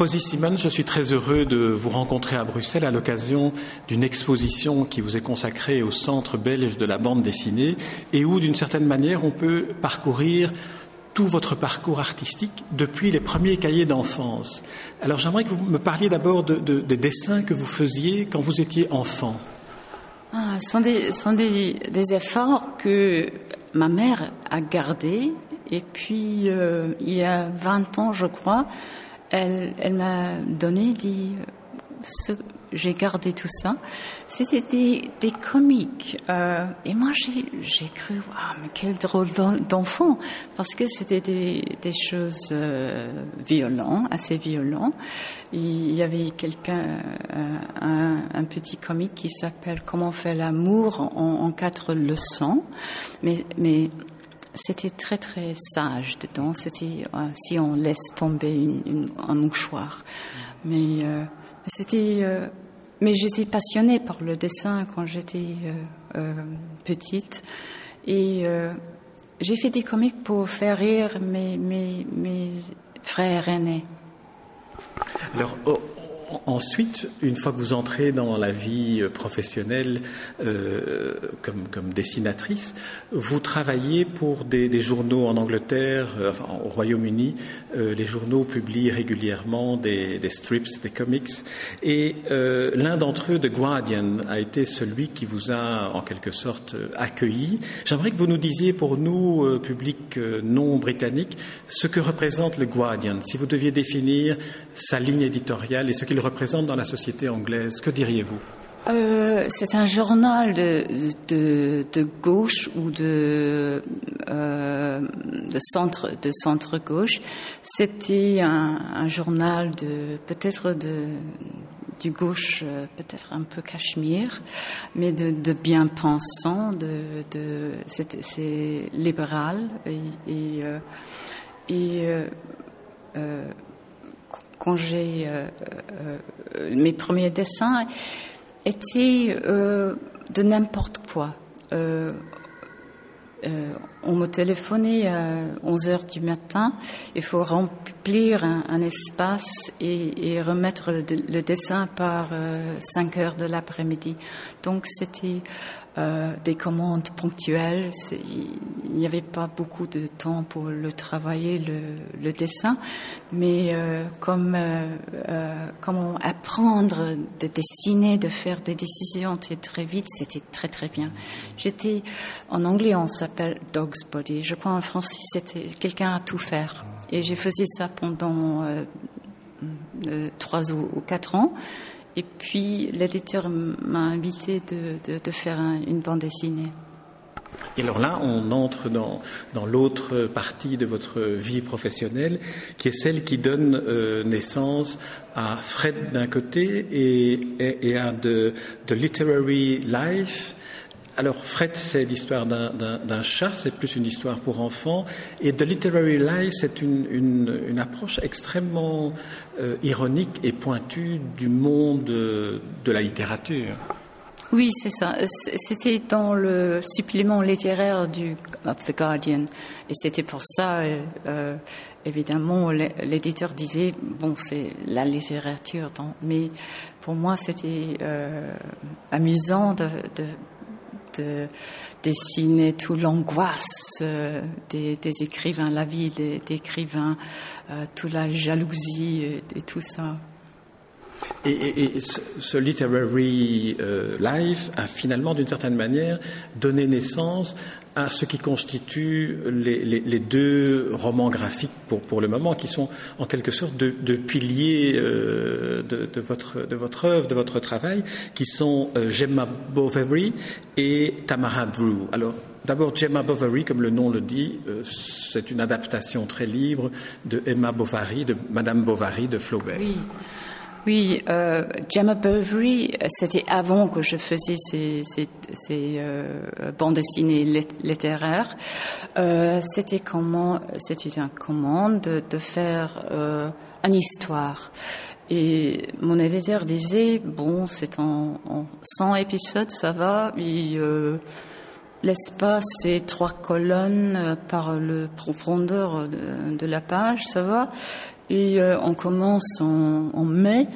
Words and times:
Posy 0.00 0.18
Simon, 0.18 0.56
je 0.56 0.70
suis 0.70 0.84
très 0.84 1.12
heureux 1.12 1.44
de 1.44 1.58
vous 1.58 1.90
rencontrer 1.90 2.34
à 2.34 2.44
Bruxelles 2.44 2.86
à 2.86 2.90
l'occasion 2.90 3.52
d'une 3.86 4.02
exposition 4.02 4.86
qui 4.86 5.02
vous 5.02 5.18
est 5.18 5.20
consacrée 5.20 5.82
au 5.82 5.90
Centre 5.90 6.38
belge 6.38 6.78
de 6.78 6.86
la 6.86 6.96
bande 6.96 7.20
dessinée 7.20 7.76
et 8.14 8.24
où, 8.24 8.40
d'une 8.40 8.54
certaine 8.54 8.86
manière, 8.86 9.26
on 9.26 9.30
peut 9.30 9.66
parcourir 9.82 10.54
tout 11.12 11.26
votre 11.26 11.54
parcours 11.54 12.00
artistique 12.00 12.64
depuis 12.72 13.10
les 13.10 13.20
premiers 13.20 13.58
cahiers 13.58 13.84
d'enfance. 13.84 14.62
Alors 15.02 15.18
j'aimerais 15.18 15.44
que 15.44 15.50
vous 15.50 15.62
me 15.62 15.78
parliez 15.78 16.08
d'abord 16.08 16.44
des 16.44 16.96
dessins 16.96 17.42
que 17.42 17.52
vous 17.52 17.66
faisiez 17.66 18.24
quand 18.24 18.40
vous 18.40 18.58
étiez 18.62 18.90
enfant. 18.90 19.36
Ah, 20.32 20.56
ce 20.62 20.70
sont, 20.70 20.80
des, 20.80 21.12
sont 21.12 21.34
des, 21.34 22.14
efforts 22.14 22.78
que 22.78 23.28
ma 23.74 23.90
mère 23.90 24.32
a 24.50 24.62
gardés. 24.62 25.34
Et 25.70 25.82
puis, 25.82 26.44
euh, 26.48 26.94
il 27.00 27.12
y 27.12 27.22
a 27.22 27.50
20 27.50 27.98
ans, 27.98 28.12
je 28.14 28.26
crois, 28.26 28.66
elle, 29.30 29.74
elle 29.78 29.94
m'a 29.94 30.34
donné, 30.46 30.92
dit, 30.92 31.36
ce, 32.02 32.32
j'ai 32.72 32.94
gardé 32.94 33.32
tout 33.32 33.48
ça. 33.48 33.76
C'était 34.28 34.60
des, 34.60 35.10
des 35.20 35.30
comiques. 35.30 36.18
Euh, 36.28 36.66
et 36.84 36.94
moi, 36.94 37.10
j'ai 37.14 37.88
cru, 37.88 38.20
ah, 38.32 38.54
mais 38.62 38.68
quel 38.72 38.96
drôle 38.96 39.28
d'enfant, 39.68 40.18
parce 40.56 40.74
que 40.74 40.86
c'était 40.86 41.20
des, 41.20 41.64
des 41.82 41.92
choses 41.92 42.48
euh, 42.52 43.24
violentes, 43.46 44.06
assez 44.10 44.36
violentes. 44.36 44.94
Il 45.52 45.92
y 45.94 46.02
avait 46.02 46.30
quelqu'un, 46.30 47.00
euh, 47.34 47.58
un, 47.80 48.18
un, 48.34 48.44
petit 48.44 48.76
comique 48.76 49.14
qui 49.14 49.30
s'appelle 49.30 49.82
Comment 49.84 50.12
faire 50.12 50.36
l'amour 50.36 51.00
en, 51.16 51.44
en, 51.44 51.50
quatre 51.50 51.94
leçons. 51.94 52.62
Mais, 53.22 53.44
mais 53.58 53.90
c'était 54.54 54.90
très 54.90 55.18
très 55.18 55.54
sage 55.54 56.18
dedans. 56.18 56.54
C'était 56.54 57.06
euh, 57.14 57.28
si 57.32 57.58
on 57.58 57.74
laisse 57.74 58.14
tomber 58.16 58.68
un 59.28 59.34
mouchoir. 59.34 60.04
Mais 60.64 61.04
euh, 61.04 61.24
c'était, 61.66 62.18
euh, 62.22 62.48
mais 63.00 63.14
j'étais 63.14 63.44
passionnée 63.44 64.00
par 64.00 64.22
le 64.22 64.36
dessin 64.36 64.86
quand 64.94 65.06
j'étais 65.06 65.56
petite 66.84 67.42
et 68.06 68.44
j'ai 69.40 69.56
fait 69.56 69.70
des 69.70 69.82
comics 69.82 70.22
pour 70.22 70.48
faire 70.50 70.76
rire 70.76 71.18
mes, 71.20 71.56
mes, 71.56 72.06
mes 72.12 72.50
frères 73.02 73.48
aînés. 73.48 73.84
Alors, 75.34 75.56
oh, 75.66 75.80
ensuite, 76.46 77.08
une 77.22 77.36
fois 77.36 77.52
que 77.52 77.58
vous 77.58 77.72
entrez 77.72 78.12
dans 78.12 78.36
la 78.36 78.50
vie 78.50 79.00
euh, 79.00 79.08
professionnelle 79.08 80.00
euh, 80.44 81.14
comme, 81.42 81.92
dessinatrice, 81.92 82.74
vous 83.12 83.40
travaillez 83.40 84.04
pour 84.04 84.44
des, 84.44 84.80
journaux 84.80 85.26
en 85.26 85.36
Angleterre, 85.36 86.08
euh, 86.18 86.30
enfin, 86.30 86.46
au 86.64 86.68
Royaume-Uni. 86.68 87.34
Les 87.74 88.04
journaux 88.04 88.44
publient 88.44 88.90
régulièrement 88.90 89.76
des, 89.76 90.20
strips, 90.28 90.82
des 90.82 90.90
comics. 90.90 91.30
Et 91.82 92.16
l'un 92.28 92.96
d'entre 92.96 93.32
eux, 93.32 93.38
The 93.38 93.48
Guardian, 93.48 94.18
a 94.28 94.40
été 94.40 94.64
celui 94.64 95.08
qui 95.08 95.24
vous 95.24 95.52
a 95.52 95.90
en 95.94 96.02
quelque 96.02 96.30
sorte 96.30 96.74
accueilli. 96.96 97.60
J'aimerais 97.84 98.10
que 98.10 98.16
vous 98.16 98.26
nous 98.26 98.38
disiez 98.38 98.72
pour 98.72 98.96
nous, 98.96 99.60
public 99.60 100.18
non 100.42 100.78
britannique, 100.78 101.36
ce 101.68 101.86
que 101.86 102.00
représente 102.00 102.58
le 102.58 102.66
Guardian. 102.66 103.18
Si 103.22 103.36
vous 103.36 103.46
deviez 103.46 103.70
définir 103.70 104.36
sa 104.74 104.98
ligne 104.98 105.22
éditoriale 105.22 105.90
et 105.90 105.92
ce 105.92 106.04
qu'il 106.04 106.19
représente 106.20 106.66
dans 106.66 106.76
la 106.76 106.84
société 106.84 107.28
anglaise. 107.28 107.80
Que 107.80 107.90
diriez-vous? 107.90 108.38
Euh, 108.88 109.44
C'est 109.48 109.74
un 109.74 109.84
journal 109.84 110.54
de, 110.54 110.86
de, 111.28 112.08
gauche 112.22 112.70
ou 112.76 112.90
de, 112.90 113.82
euh, 114.28 115.00
de, 115.00 115.58
centre, 115.60 116.10
de 116.20 116.30
centre 116.32 116.78
gauche. 116.78 117.20
C'était 117.62 118.40
un, 118.40 119.06
journal 119.06 119.74
de 119.74 120.16
peut-être 120.26 120.72
de 120.72 121.08
du 122.00 122.12
gauche, 122.12 122.62
euh, 122.64 122.86
peut-être 122.96 123.34
un 123.34 123.42
peu 123.42 123.60
cachemire, 123.60 124.40
mais 124.94 125.12
de, 125.12 125.30
de 125.30 125.52
bien 125.52 125.86
pensant, 125.86 126.70
de, 126.70 127.22
de 127.30 127.72
c'est 127.86 128.88
libéral 128.94 129.68
et, 129.84 130.62
et, 131.68 132.14
quand 134.60 134.76
j'ai 134.76 135.24
euh, 135.26 135.48
euh, 136.54 136.76
mes 136.76 136.92
premiers 136.92 137.30
dessins 137.30 137.86
étaient 138.64 139.36
euh, 139.44 139.96
de 140.32 140.42
n'importe 140.42 141.00
quoi. 141.12 141.34
Euh, 141.72 142.12
euh, 143.46 143.72
on 144.02 144.16
me 144.16 144.26
téléphonait 144.26 145.08
à 145.08 145.46
11 145.62 145.88
heures 145.88 146.04
du 146.04 146.20
matin. 146.20 146.74
Il 147.14 147.22
faut 147.22 147.42
remplir 147.42 148.44
un, 148.44 148.82
espace 148.82 149.72
et, 149.80 150.34
et, 150.34 150.42
remettre 150.42 150.92
le, 150.92 151.02
le 151.08 151.40
dessin 151.40 151.86
par 151.86 152.28
5 152.78 153.16
heures 153.16 153.36
de 153.36 153.46
l'après-midi. 153.46 154.16
Donc 154.62 154.86
c'était 154.86 155.40
euh, 155.98 156.34
des 156.44 156.54
commandes 156.54 157.10
ponctuelles. 157.10 157.90
Il 158.12 158.96
n'y 158.96 159.06
avait 159.06 159.22
pas 159.22 159.48
beaucoup 159.48 159.88
de 159.88 160.06
temps 160.06 160.44
pour 160.44 160.66
le 160.66 160.92
travailler, 160.92 161.58
le, 161.58 161.80
le 162.22 162.32
dessin, 162.32 162.76
mais 163.32 163.70
euh, 163.72 164.04
comme 164.20 164.54
euh, 164.54 164.96
euh 165.28 165.66
comment 165.80 166.14
apprendre 166.22 167.16
de 167.40 167.46
dessiner, 167.48 168.18
de 168.18 168.28
faire 168.28 168.60
des 168.60 168.76
décisions 168.76 169.36
très, 169.36 169.84
vite, 169.84 170.06
c'était 170.08 170.40
très 170.52 170.68
très 170.68 170.88
bien. 170.88 171.10
J'étais 171.56 172.02
en 172.50 172.64
anglais, 172.64 172.94
on 172.94 173.08
s'appelle 173.08 173.58
Dog's 173.72 174.04
Body. 174.04 174.44
Je 174.44 174.54
crois 174.54 174.72
en 174.72 174.80
français, 174.80 175.18
c'était 175.20 175.66
quelqu'un 175.78 176.14
à 176.14 176.20
tout 176.20 176.38
faire. 176.38 176.84
Et 177.10 177.24
j'ai 177.24 177.34
fait 177.34 177.50
ça 177.50 177.88
pendant 177.88 178.62
euh, 178.62 180.28
trois 180.38 180.70
ou 180.70 181.00
quatre 181.00 181.34
ans. 181.34 181.52
Et 182.20 182.24
puis 182.36 182.90
l'éditeur 182.92 183.48
m'a 183.48 184.00
invité 184.00 184.60
de, 184.60 185.30
faire 185.30 185.58
un, 185.58 185.80
une 185.80 186.00
bande 186.00 186.18
dessinée. 186.18 186.68
Et 187.78 187.82
alors 187.82 187.98
là, 187.98 188.20
on 188.22 188.52
entre 188.52 188.90
dans, 188.90 189.20
l'autre 189.64 190.26
partie 190.26 190.76
de 190.76 190.84
votre 190.84 191.22
vie 191.22 191.62
professionnelle, 191.62 192.38
qui 192.76 192.88
est 192.88 192.92
celle 192.92 193.24
qui 193.24 193.38
donne 193.38 193.74
euh, 193.74 194.22
naissance 194.22 194.98
à 195.34 195.56
Fred 195.56 196.12
d'un 196.12 196.26
côté 196.26 196.86
et 196.90 197.96
à 197.96 198.12
de, 198.12 198.52
de 198.86 198.94
Literary 198.94 199.78
Life, 199.78 200.54
alors, 201.20 201.44
Fred, 201.44 201.76
c'est 201.76 202.06
l'histoire 202.06 202.46
d'un 202.46 203.22
chat, 203.22 203.50
c'est 203.54 203.74
plus 203.74 203.94
une 203.96 204.06
histoire 204.06 204.38
pour 204.38 204.58
enfants. 204.62 205.04
Et 205.42 205.52
The 205.52 205.60
Literary 205.60 206.16
Lie, 206.16 206.50
c'est 206.50 206.80
une, 206.80 207.78
approche 207.78 208.20
extrêmement 208.22 209.12
euh, 209.60 209.76
ironique 209.82 210.40
et 210.42 210.52
pointue 210.52 211.20
du 211.36 211.50
monde 211.50 212.04
de, 212.04 212.62
de 212.86 212.92
la 212.92 213.02
littérature. 213.02 213.76
Oui, 214.52 214.70
c'est 214.72 214.90
ça. 214.90 215.14
C'était 215.56 216.00
dans 216.08 216.32
le 216.32 216.80
supplément 216.82 217.42
littéraire 217.42 218.08
du 218.08 218.34
The 218.64 218.96
Guardian. 218.96 219.44
Et 219.90 219.92
c'était 219.92 220.22
pour 220.22 220.40
ça, 220.42 220.78
euh, 220.78 221.02
euh 221.26 221.56
évidemment, 222.06 222.70
l'éditeur 222.70 223.50
disait, 223.52 223.92
bon, 224.00 224.36
c'est 224.38 224.72
la 224.86 225.04
littérature. 225.04 225.90
mais 226.22 226.50
pour 227.02 227.14
moi, 227.14 227.36
c'était 227.36 227.98
euh, 228.00 228.50
amusant 229.12 229.74
de 229.74 229.84
de 231.18 231.48
dessiner 232.02 232.72
toute 232.72 233.00
l'angoisse 233.00 233.98
euh, 234.00 234.42
des, 234.70 234.98
écrivains, 235.20 235.70
la 235.70 235.84
vie 235.84 236.10
des, 236.10 236.40
écrivains, 236.50 237.16
euh, 237.70 237.84
toute 237.94 238.12
la 238.12 238.30
jalousie 238.30 239.22
et, 239.22 239.42
et 239.56 239.62
tout 239.62 239.80
ça. 239.80 240.16
Et, 241.44 242.00
ce 242.00 242.58
literary 242.58 243.76
euh, 243.80 244.16
life 244.20 244.70
a 244.76 244.86
finalement, 244.86 245.34
d'une 245.34 245.46
certaine 245.46 245.74
manière, 245.74 246.18
donné 246.60 246.86
naissance 246.86 247.56
à 247.96 248.08
ce 248.08 248.24
qui 248.24 248.38
constitue 248.38 249.38
les, 249.46 250.18
deux 250.20 250.90
romans 250.92 251.30
graphiques 251.30 251.70
pour, 251.88 252.20
le 252.20 252.28
moment, 252.28 252.54
qui 252.54 252.68
sont 252.68 252.88
en 253.18 253.26
quelque 253.26 253.50
sorte 253.50 253.76
de, 253.76 253.92
de 254.00 254.16
piliers 254.16 254.94
euh, 254.96 255.82
de, 255.82 256.20
votre, 256.20 256.66
de 256.66 256.76
votre 256.76 257.06
œuvre, 257.06 257.26
de 257.26 257.34
votre 257.34 257.58
travail, 257.58 258.04
qui 258.34 258.46
sont 258.46 258.90
euh, 258.96 259.10
Gemma 259.10 259.46
Bovary 259.46 260.32
et 260.76 261.14
Tamara 261.26 261.66
Drew. 261.66 262.06
Alors, 262.12 262.34
D'abord, 262.62 262.94
Gemma 262.94 263.22
Bovary, 263.22 263.64
comme 263.64 263.80
le 263.80 263.88
nom 263.88 264.10
le 264.10 264.20
dit, 264.20 264.60
c'est 264.84 265.50
une 265.50 265.62
adaptation 265.62 266.26
très 266.26 266.44
libre 266.44 266.90
de 267.24 267.42
Emma 267.46 267.72
Bovary, 267.72 268.26
de 268.26 268.36
Madame 268.50 268.84
Bovary 268.84 269.28
de 269.28 269.38
Flaubert. 269.38 269.78
Oui. 269.80 269.96
Oui, 270.86 271.22
euh, 271.28 271.64
Gemma 271.94 272.14
Bovary, 272.14 272.94
c'était 273.08 273.44
avant 273.50 273.88
que 273.88 274.00
je 274.00 274.16
faisais 274.16 274.54
ces, 274.56 275.02
ces, 275.04 275.28
ces 275.52 275.96
euh, 275.98 276.40
bandes 276.78 276.94
dessinées 276.94 277.44
littéraires. 277.82 278.56
Euh, 279.18 279.60
c'était 279.60 279.98
comment, 279.98 280.60
c'était 280.78 281.10
une 281.10 281.28
commande 281.28 282.00
de, 282.00 282.22
de 282.28 282.38
faire 282.38 283.04
euh, 283.10 283.50
une 283.84 283.94
histoire. 283.94 284.72
Et 285.28 285.88
mon 286.00 286.18
éditeur 286.18 286.64
disait 286.64 287.20
bon, 287.22 287.66
c'est 287.66 287.98
en, 287.98 288.40
en 288.48 288.64
100 288.82 289.16
épisodes, 289.16 289.70
ça 289.70 289.92
va. 289.92 290.32
Et, 290.38 290.76
euh, 290.76 291.18
L'espace, 292.02 292.64
c'est 292.82 293.04
trois 293.04 293.28
colonnes 293.28 294.38
par 294.48 294.72
le 294.78 295.06
profondeur 295.14 296.08
de, 296.08 296.56
de 296.56 296.66
la 296.66 296.80
page, 296.80 297.24
ça 297.24 297.42
va. 297.42 297.68
Et 298.30 298.60
on 298.80 298.94
commence 298.94 299.60
en, 299.60 300.24
mai. 300.24 300.66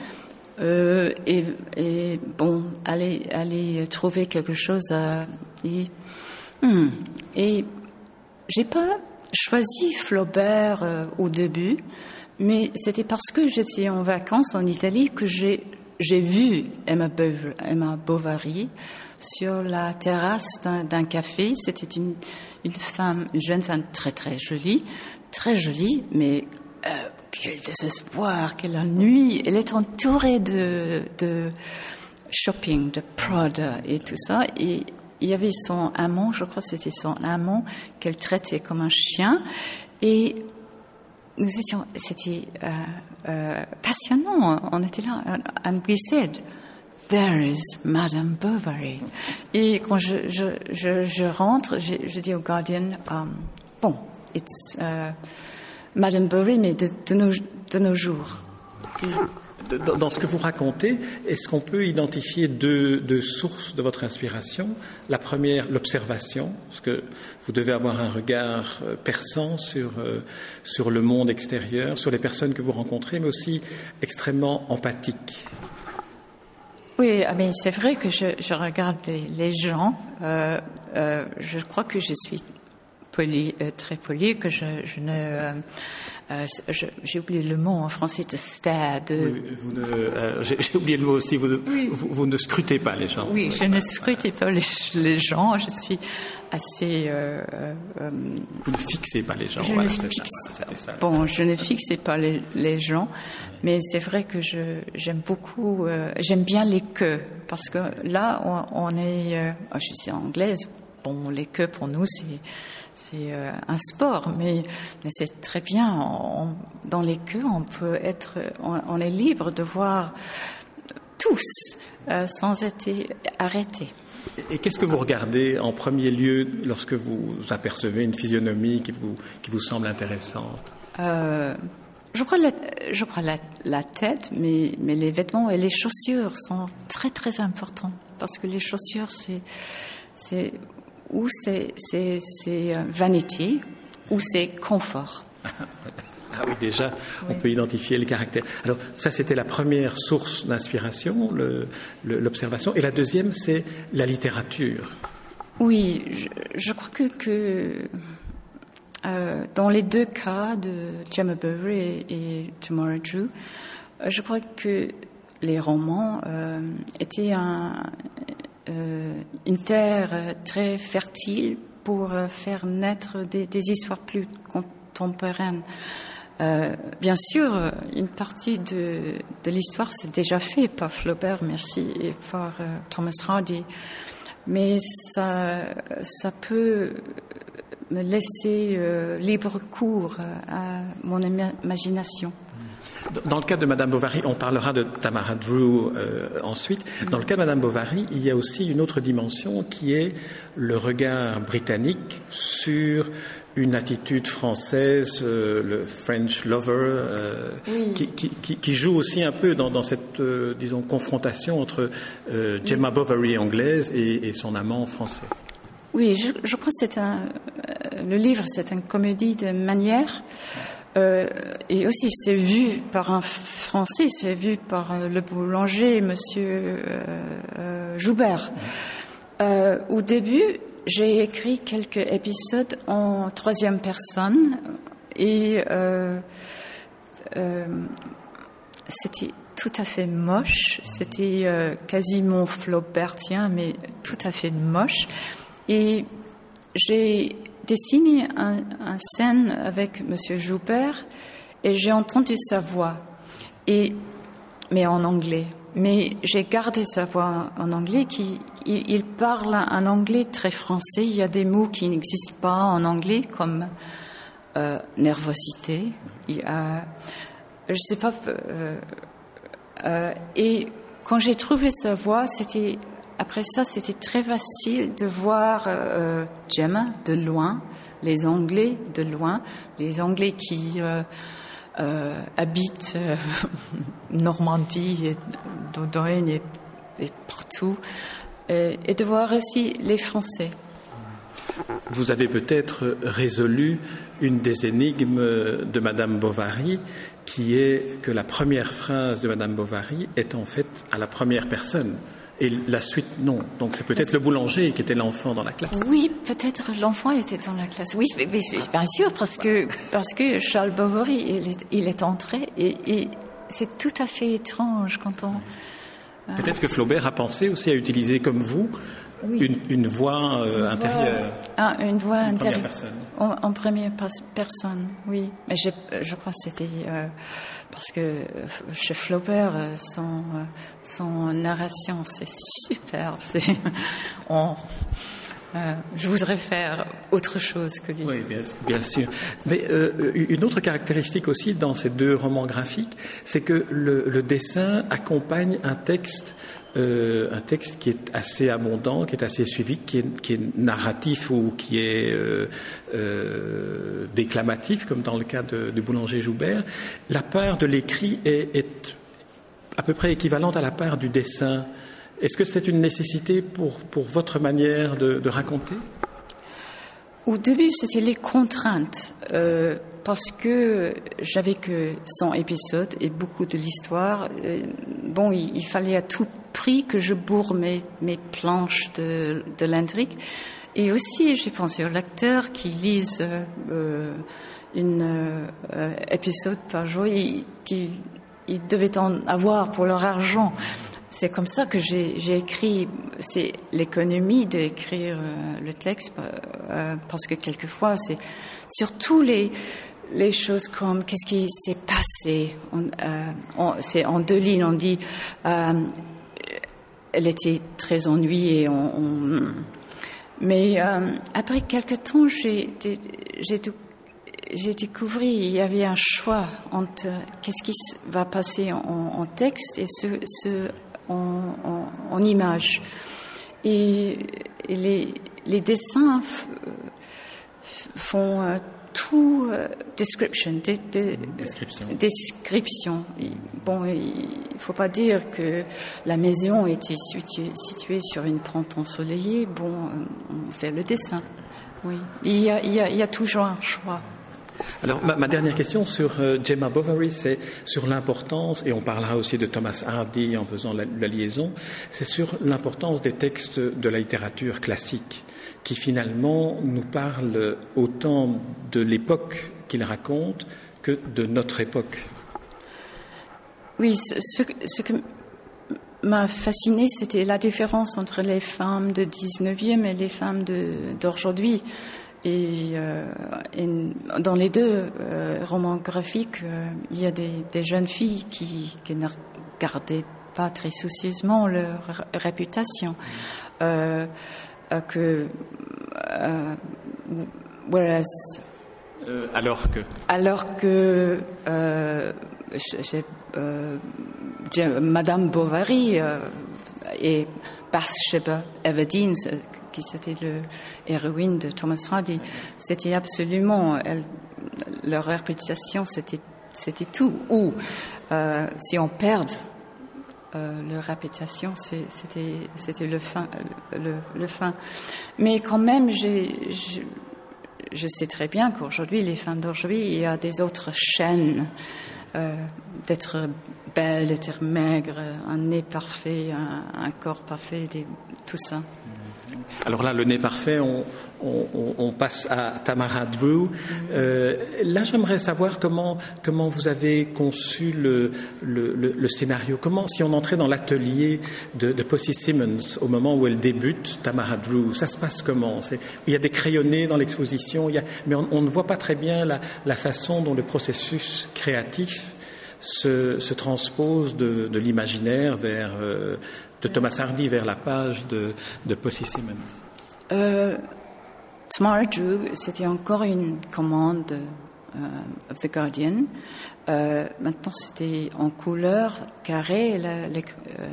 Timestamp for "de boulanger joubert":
355.45-356.65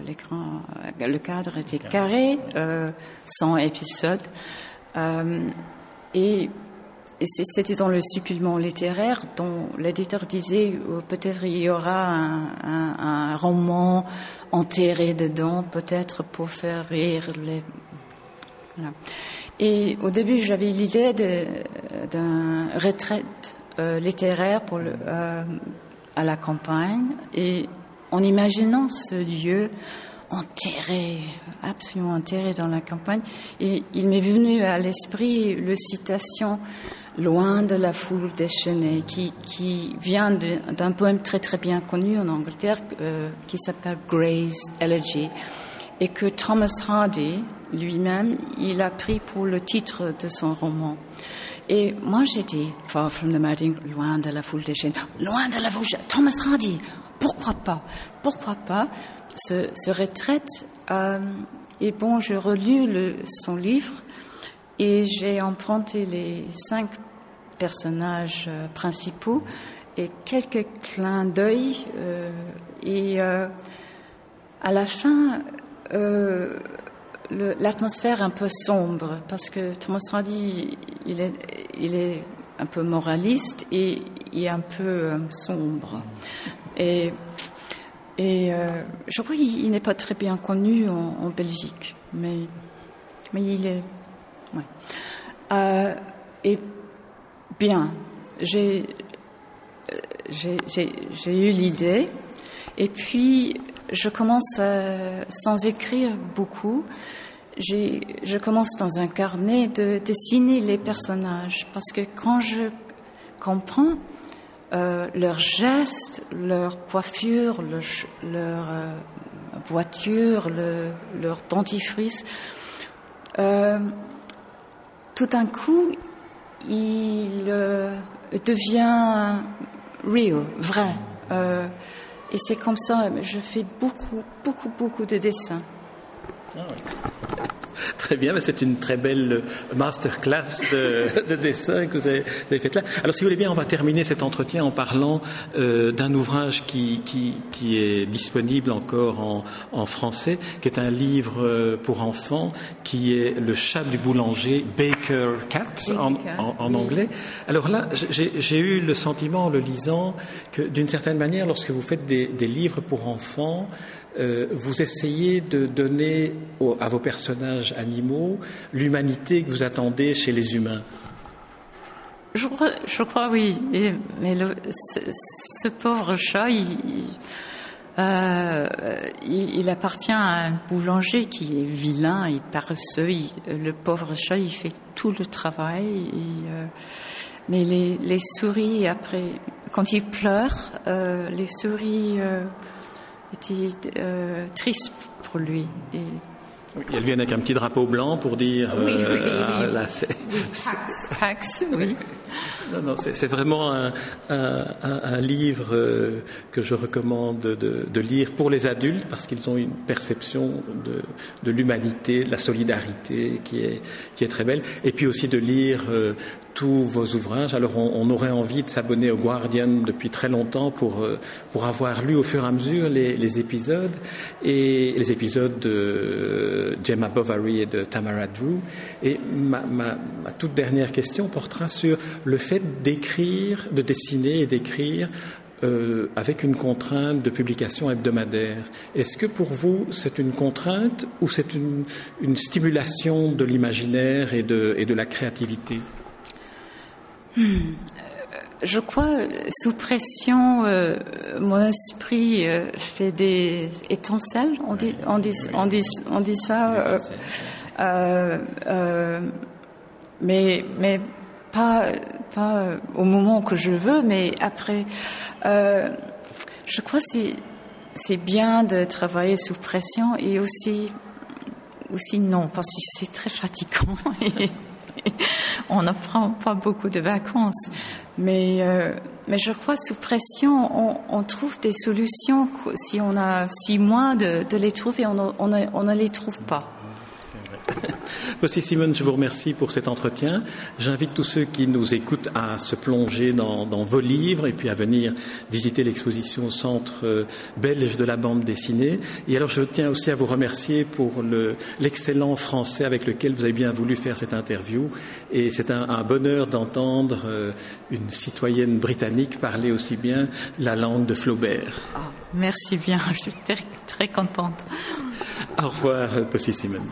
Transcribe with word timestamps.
L'écran, 0.06 0.62
le 1.00 1.18
cadre 1.18 1.58
était 1.58 1.78
carré, 1.80 2.40
euh, 2.56 2.92
sans 3.26 3.58
épisode. 3.58 4.22
Euh, 4.96 5.50
et 6.14 6.50
c'était 7.26 7.76
dans 7.76 7.88
le 7.88 8.02
supplément 8.02 8.58
littéraire 8.58 9.22
dont 9.36 9.70
l'éditeur 9.78 10.26
disait 10.26 10.74
euh, 10.90 11.02
peut-être 11.08 11.44
il 11.44 11.58
y 11.58 11.70
aura 11.70 12.08
un, 12.64 13.36
roman 13.36 14.06
enterré 14.52 15.14
dedans, 15.14 15.64
peut-être 15.64 16.24
pour 16.24 16.50
faire 16.50 16.88
rire 16.88 17.28
les. 17.44 17.64
Et 19.60 19.98
au 20.02 20.10
début, 20.10 20.38
j'avais 20.38 20.70
l'idée 20.70 21.14
d'un 22.10 22.70
retraite 22.78 23.56
euh, 23.80 24.00
littéraire 24.00 24.62
euh, 24.74 25.44
à 26.16 26.24
la 26.24 26.38
campagne. 26.38 27.16
Et 27.34 27.68
en 28.12 28.24
imaginant 28.24 28.90
ce 28.90 29.16
lieu 29.16 29.70
enterré, 30.30 31.20
absolument 31.62 32.14
enterré 32.14 32.54
dans 32.54 32.68
la 32.68 32.82
campagne, 32.82 33.22
il 33.60 34.08
m'est 34.08 34.22
venu 34.22 34.64
à 34.64 34.78
l'esprit 34.78 35.56
le 35.56 35.76
citation 35.76 36.60
Loin 37.22 37.62
de 37.62 37.76
la 37.76 37.94
foule 37.94 38.32
déchaînée, 38.36 39.04
qui, 39.06 39.32
qui 39.46 39.96
vient 40.02 40.32
d'un 40.32 40.92
poème 40.92 41.22
très 41.22 41.38
très 41.38 41.60
bien 41.60 41.80
connu 41.80 42.18
en 42.18 42.28
Angleterre 42.28 42.80
euh, 43.00 43.30
qui 43.46 43.60
s'appelle 43.60 44.00
Gray's 44.10 44.72
Elegy, 44.80 45.30
et 46.00 46.08
que 46.08 46.26
Thomas 46.26 46.74
Hardy 46.88 47.44
lui-même, 47.74 48.40
il 48.58 48.82
a 48.82 48.90
pris 48.90 49.20
pour 49.20 49.46
le 49.46 49.62
titre 49.62 50.16
de 50.20 50.28
son 50.30 50.56
roman. 50.56 50.98
Et 51.70 51.94
moi 52.02 52.24
j'ai 52.26 52.42
dit, 52.42 52.70
Far 52.88 53.12
from 53.12 53.32
the 53.32 53.40
Madding, 53.40 53.76
loin 53.86 54.18
de 54.18 54.32
la 54.32 54.42
foule 54.42 54.64
déchaînée, 54.64 54.96
loin 55.20 55.48
de 55.50 55.62
la 55.62 55.70
foule, 55.70 55.86
Thomas 56.08 56.36
Hardy, 56.48 56.82
pourquoi 57.20 57.54
pas 57.54 57.84
Pourquoi 58.24 58.56
pas 58.56 58.88
ce, 59.36 59.70
ce 59.76 59.92
retraite 59.92 60.68
euh, 60.90 61.20
Et 61.80 61.92
bon, 61.92 62.20
je 62.20 62.34
relus 62.34 63.18
son 63.44 63.58
livre 63.58 63.94
et 64.80 65.06
j'ai 65.06 65.40
emprunté 65.40 66.08
les 66.08 66.48
cinq 66.52 66.90
personnages 67.62 68.46
euh, 68.48 68.68
principaux 68.74 69.44
et 69.96 70.10
quelques 70.26 70.66
clins 70.82 71.26
d'œil. 71.26 71.86
Euh, 71.96 72.32
et 72.82 73.22
euh, 73.22 73.48
à 74.64 74.72
la 74.72 74.86
fin, 74.86 75.42
l'atmosphère 77.30 78.24
un 78.24 78.32
peu 78.32 78.48
sombre, 78.50 79.20
parce 79.28 79.50
que 79.50 79.74
Thomas 79.76 80.00
Hardy, 80.12 80.78
il 81.06 81.22
est, 81.22 81.34
il 81.80 81.96
est 81.96 82.24
un 82.58 82.66
peu 82.66 82.82
moraliste 82.82 83.68
et 83.72 84.02
est 84.34 84.48
un 84.48 84.62
peu 84.62 85.12
sombre. 85.30 86.02
Et, 86.78 87.12
et 88.18 88.52
je 89.08 89.22
crois 89.22 89.36
qu'il 89.36 89.70
n'est 89.72 89.80
pas 89.80 89.96
très 89.96 90.16
bien 90.16 90.38
connu 90.38 90.88
en, 90.88 91.30
Belgique, 91.36 91.96
mais, 92.14 92.48
mais 93.34 93.44
il 93.44 93.66
est 93.66 93.84
et 96.44 96.58
bien, 97.62 97.92
j'ai 98.42 98.88
eu 101.28 101.52
l'idée, 101.52 102.10
et 102.76 102.88
puis 102.88 103.62
je 103.92 104.10
commence 104.10 104.60
sans 105.30 105.64
écrire 105.64 106.18
beaucoup. 106.36 106.84
Je 107.60 108.38
commence 108.40 108.76
dans 108.80 108.98
un 108.98 109.06
carnet 109.06 109.68
de 109.68 110.00
dessiner 110.00 110.60
les 110.62 110.80
personnages. 110.80 111.68
Parce 111.72 111.92
que 111.94 112.02
quand 112.02 112.42
je 112.42 112.72
comprends 113.40 113.94
euh, 114.74 115.08
leurs 115.14 115.38
gestes, 115.38 116.24
leur 116.32 116.88
coiffure, 116.88 117.62
leur, 117.62 118.72
euh, 118.72 118.96
voiture, 119.68 120.50
leur 120.50 121.38
dentifrice, 121.48 122.26
euh, 123.38 123.80
tout 125.14 125.28
d'un 125.28 125.46
coup, 125.46 125.92
il 126.70 127.46
euh, 127.48 127.96
devient 128.46 129.40
real, 130.04 130.46
vrai. 130.58 130.94
Euh, 131.32 131.68
et 132.32 132.38
c'est 132.38 132.56
comme 132.56 132.78
ça, 132.78 133.10
je 133.22 133.40
fais 133.40 133.66
beaucoup, 133.80 134.24
beaucoup, 134.44 134.72
beaucoup 134.78 135.06
de 135.06 135.18
dessins. 135.18 135.62
Ah 136.58 136.62
Très 137.98 138.18
bien, 138.18 138.40
c'est 138.40 138.62
une 138.62 138.78
très 138.78 138.98
belle 138.98 139.44
masterclass 139.76 140.62
de, 140.72 141.08
de 141.30 141.36
dessin 141.36 141.88
que 141.88 141.98
vous 141.98 142.08
avez, 142.08 142.24
vous 142.50 142.60
faite 142.60 142.76
là. 142.76 142.82
Alors, 143.04 143.16
si 143.16 143.22
vous 143.22 143.28
voulez 143.28 143.36
bien, 143.36 143.52
on 143.52 143.56
va 143.56 143.66
terminer 143.66 144.04
cet 144.04 144.24
entretien 144.24 144.64
en 144.64 144.72
parlant 144.72 145.22
euh, 145.58 145.92
d'un 145.92 146.14
ouvrage 146.14 146.64
qui, 146.66 147.02
qui, 147.06 147.36
qui, 147.52 147.78
est 147.78 148.06
disponible 148.06 148.72
encore 148.72 149.20
en, 149.20 149.44
en, 149.72 149.86
français, 149.86 150.38
qui 150.62 150.68
est 150.68 150.80
un 150.80 150.90
livre 150.90 151.42
euh, 151.42 151.78
pour 151.78 152.02
enfants, 152.02 152.52
qui 152.84 153.18
est 153.18 153.40
Le 153.40 153.56
chat 153.56 153.84
du 153.84 153.98
boulanger, 153.98 154.66
Baker 154.78 155.34
Cat 155.50 155.94
en, 155.98 156.14
en, 156.60 156.74
anglais. 156.74 157.10
Alors 157.48 157.70
là, 157.70 157.90
j'ai 158.10 158.60
eu 158.60 158.82
le 158.82 158.94
sentiment 158.94 159.46
en 159.46 159.50
le 159.50 159.60
lisant 159.60 160.16
que, 160.52 160.62
d'une 160.62 160.90
certaine 160.90 161.18
manière, 161.18 161.46
lorsque 161.46 161.72
vous 161.72 161.82
faites 161.82 162.06
des, 162.06 162.28
des 162.28 162.48
livres 162.48 162.82
pour 162.82 163.08
enfants, 163.08 163.70
euh, 164.20 164.48
vous 164.52 164.82
essayez 164.82 165.40
de 165.40 165.66
donner 165.66 166.34
à 166.80 166.90
vos 166.90 167.00
personnages 167.00 167.74
animaux 167.78 168.40
l'humanité 168.74 169.44
que 169.44 169.50
vous 169.50 169.64
attendez 169.64 170.14
chez 170.14 170.34
les 170.34 170.56
humains. 170.56 170.82
Je 172.36 173.04
crois, 173.04 173.30
oui. 173.30 173.58
mais 174.22 174.36
ce, 174.38 175.68
pauvre 175.68 176.16
chat, 176.16 176.48
euh, 178.00 178.68
il, 179.26 179.60
il, 179.60 179.70
appartient 179.70 180.14
à 180.14 180.46
un 180.46 180.60
boulanger 180.70 181.26
qui 181.26 181.60
est 181.60 181.66
vilain 181.66 182.26
et 182.26 182.42
paresseux. 182.52 183.10
le 183.48 183.72
pauvre 183.72 184.16
chat, 184.16 184.38
il 184.38 184.52
fait 184.52 184.72
tout 184.96 185.14
le 185.18 185.26
travail. 185.26 186.10
Euh, 186.50 186.66
mais 187.50 187.64
les, 187.64 187.98
les, 187.98 188.20
souris, 188.20 188.88
après, 188.88 189.26
quand 189.72 189.92
il 189.94 190.04
pleure, 190.06 190.56
les 190.86 191.48
souris 191.48 192.20
était 193.34 193.92
euh, 193.98 194.48
triste 194.56 194.92
pour 195.24 195.40
lui. 195.40 195.66
Et... 195.94 196.00
elle 196.94 197.04
vient 197.04 197.16
avec 197.16 197.32
un 197.32 197.40
petit 197.40 197.54
drapeau 197.54 197.86
blanc 197.86 198.18
pour 198.18 198.38
dire. 198.38 198.74
Oui, 198.78 198.94
oui, 198.96 198.96
euh, 198.98 199.86
Pax, 201.20 201.66
oui. 201.74 201.96
Non, 202.74 202.82
non, 202.82 202.96
c'est 202.96 203.28
vraiment 203.28 203.74
un, 203.74 203.94
un, 204.30 204.66
un, 204.82 205.18
livre 205.18 205.74
euh, 205.74 206.22
que 206.52 206.62
je 206.62 206.74
recommande 206.74 207.40
de, 207.40 207.86
de, 207.92 208.02
lire 208.02 208.32
pour 208.32 208.50
les 208.50 208.66
adultes 208.66 209.06
parce 209.10 209.28
qu'ils 209.28 209.50
ont 209.50 209.58
une 209.58 209.72
perception 209.72 210.64
de, 210.86 211.02
de 211.44 211.52
l'humanité, 211.52 212.24
de 212.24 212.32
la 212.32 212.38
solidarité 212.38 213.42
qui 213.44 213.60
est, 213.60 213.82
qui 214.16 214.24
est 214.24 214.30
très 214.30 214.46
belle. 214.46 214.62
Et 214.86 214.94
puis 214.94 215.06
aussi 215.06 215.28
de 215.28 215.38
lire 215.38 215.84
euh, 215.90 216.14
tous 216.54 216.84
vos 216.84 217.06
ouvrages. 217.16 217.54
Alors 217.54 217.78
on, 217.78 217.92
on 217.96 218.10
aurait 218.10 218.32
envie 218.32 218.64
de 218.64 218.70
s'abonner 218.70 219.12
au 219.12 219.18
Guardian 219.18 219.68
depuis 219.68 220.10
très 220.10 220.30
longtemps 220.30 220.72
pour, 220.72 221.02
euh, 221.02 221.20
pour 221.52 221.66
avoir 221.66 222.04
lu 222.04 222.16
au 222.16 222.24
fur 222.24 222.44
et 222.44 222.48
à 222.48 222.52
mesure 222.52 222.90
les, 222.90 223.16
les 223.16 223.40
épisodes 223.40 223.96
et 224.44 224.94
les 224.98 225.12
épisodes 225.12 225.60
de 225.60 226.78
Gemma 226.84 227.10
Bovary 227.10 227.62
et 227.62 227.66
de 227.66 227.84
Tamara 227.84 228.28
Drew. 228.28 228.60
Et 229.04 229.20
ma, 229.34 229.62
ma, 229.62 229.98
ma 230.24 230.32
toute 230.32 230.54
dernière 230.54 230.92
question 230.92 231.28
portera 231.28 231.68
sur 231.68 231.98
le 232.24 232.38
fait 232.38 232.82
d'écrire, 232.84 233.68
de 233.72 233.82
dessiner 233.82 234.40
et 234.42 234.48
d'écrire 234.48 235.10
euh, 235.64 236.10
avec 236.16 236.42
une 236.42 236.56
contrainte 236.56 237.22
de 237.22 237.30
publication 237.30 237.92
hebdomadaire. 237.92 238.64
Est-ce 238.96 239.16
que 239.16 239.28
pour 239.28 239.54
vous 239.54 239.86
c'est 239.92 240.18
une 240.18 240.32
contrainte 240.32 241.06
ou 241.22 241.28
c'est 241.28 241.54
une, 241.54 241.84
une, 242.20 242.36
stimulation 242.36 243.32
de 243.32 243.46
l'imaginaire 243.46 244.34
et 244.34 244.42
de, 244.42 244.74
et 244.80 244.86
de, 244.86 244.94
la 244.96 245.06
créativité? 245.06 245.80
Hmm. 247.38 247.76
Je 248.64 248.80
crois, 248.80 249.18
sous 249.50 249.74
pression, 249.74 250.64
euh, 250.66 250.96
mon 251.40 251.66
esprit 251.66 252.48
euh, 252.48 252.72
fait 252.78 253.12
des 253.12 253.70
étincelles, 253.90 254.54
on 254.68 254.76
dit, 254.76 254.94
on 255.08 255.18
dit, 255.18 255.36
on 255.54 255.66
dit, 255.66 255.84
on 256.12 256.22
dit 256.22 256.36
ça. 256.36 256.96
Euh, 257.80 258.38
mais, 260.22 260.64
mais 260.80 261.02
pas, 261.52 261.92
pas 262.36 262.78
au 262.96 263.04
moment 263.04 263.42
que 263.42 263.56
je 263.56 263.72
veux, 263.72 264.02
mais 264.02 264.34
après. 264.40 264.86
Euh, 265.46 265.90
je 266.66 266.82
crois 266.82 267.00
que 267.00 267.20
c'est 267.96 268.18
bien 268.18 268.64
de 268.64 268.86
travailler 268.86 269.36
sous 269.36 269.56
pression 269.56 270.16
et 270.18 270.40
aussi, 270.40 270.92
aussi 271.94 272.20
non, 272.20 272.48
parce 272.48 272.68
que 272.68 272.82
c'est 273.00 273.12
très 273.12 273.30
fatigant 273.30 273.98
on 275.70 275.84
ne 275.84 275.92
pas 276.44 276.54
beaucoup 276.54 276.90
de 276.90 277.00
vacances. 277.00 277.70
Mais, 278.18 278.58
euh, 278.62 278.94
mais 279.28 279.38
je 279.38 279.52
crois 279.52 279.76
sous 279.78 279.96
pression, 279.96 281.02
on, 281.10 281.24
trouve 281.24 281.60
des 281.60 281.72
solutions. 281.72 282.50
Si 282.76 283.00
on 283.00 283.16
a 283.18 283.48
six 283.48 283.80
mois 283.80 284.16
de, 284.16 284.46
les 284.58 284.72
trouver, 284.72 285.06
on, 285.06 285.34
on 285.40 285.84
ne 285.84 285.94
les 285.94 286.10
trouve 286.10 286.40
pas. 286.40 286.81
Voici 288.42 288.60
Simone, 288.60 288.96
je 288.96 289.04
vous 289.04 289.12
remercie 289.12 289.54
pour 289.54 289.70
cet 289.70 289.88
entretien. 289.88 290.44
J'invite 290.80 291.14
tous 291.14 291.24
ceux 291.24 291.46
qui 291.46 291.68
nous 291.68 291.94
écoutent 291.94 292.30
à 292.34 292.58
se 292.58 292.76
plonger 292.76 293.34
dans, 293.34 293.68
dans 293.68 293.84
vos 293.84 294.00
livres 294.00 294.48
et 294.48 294.52
puis 294.52 294.68
à 294.68 294.74
venir 294.74 295.14
visiter 295.52 295.84
l'exposition 295.84 296.48
au 296.48 296.50
Centre 296.50 297.02
euh, 297.04 297.26
belge 297.58 297.98
de 297.98 298.04
la 298.04 298.18
bande 298.18 298.44
dessinée. 298.44 299.00
Et 299.28 299.38
alors 299.38 299.50
je 299.50 299.62
tiens 299.62 299.90
aussi 299.90 300.10
à 300.10 300.16
vous 300.16 300.26
remercier 300.26 300.86
pour 300.86 301.22
l'excellent 301.80 302.36
français 302.36 302.84
avec 302.84 303.06
lequel 303.06 303.36
vous 303.36 303.44
avez 303.44 303.54
bien 303.54 303.72
voulu 303.72 303.96
faire 303.96 304.18
cette 304.18 304.34
interview. 304.34 304.90
Et 305.32 305.52
c'est 305.52 305.70
un, 305.70 305.88
un, 305.88 306.02
bonheur 306.02 306.48
d'entendre 306.48 307.22
euh, 307.26 307.52
une 307.92 308.10
citoyenne 308.10 308.80
britannique 308.80 309.38
parler 309.38 309.72
aussi 309.72 309.98
bien 309.98 310.30
la 310.58 310.76
langue 310.76 311.06
de 311.06 311.14
Flaubert. 311.14 311.80
Oh, 311.96 312.00
merci 312.34 312.78
bien, 312.78 313.00
je 313.14 313.20
suis 313.20 313.34
très, 313.46 313.64
très 313.86 314.08
contente. 314.08 314.66
Au 315.62 315.68
revoir, 315.68 316.10
Posy 316.32 316.54
Simmons. 316.54 316.90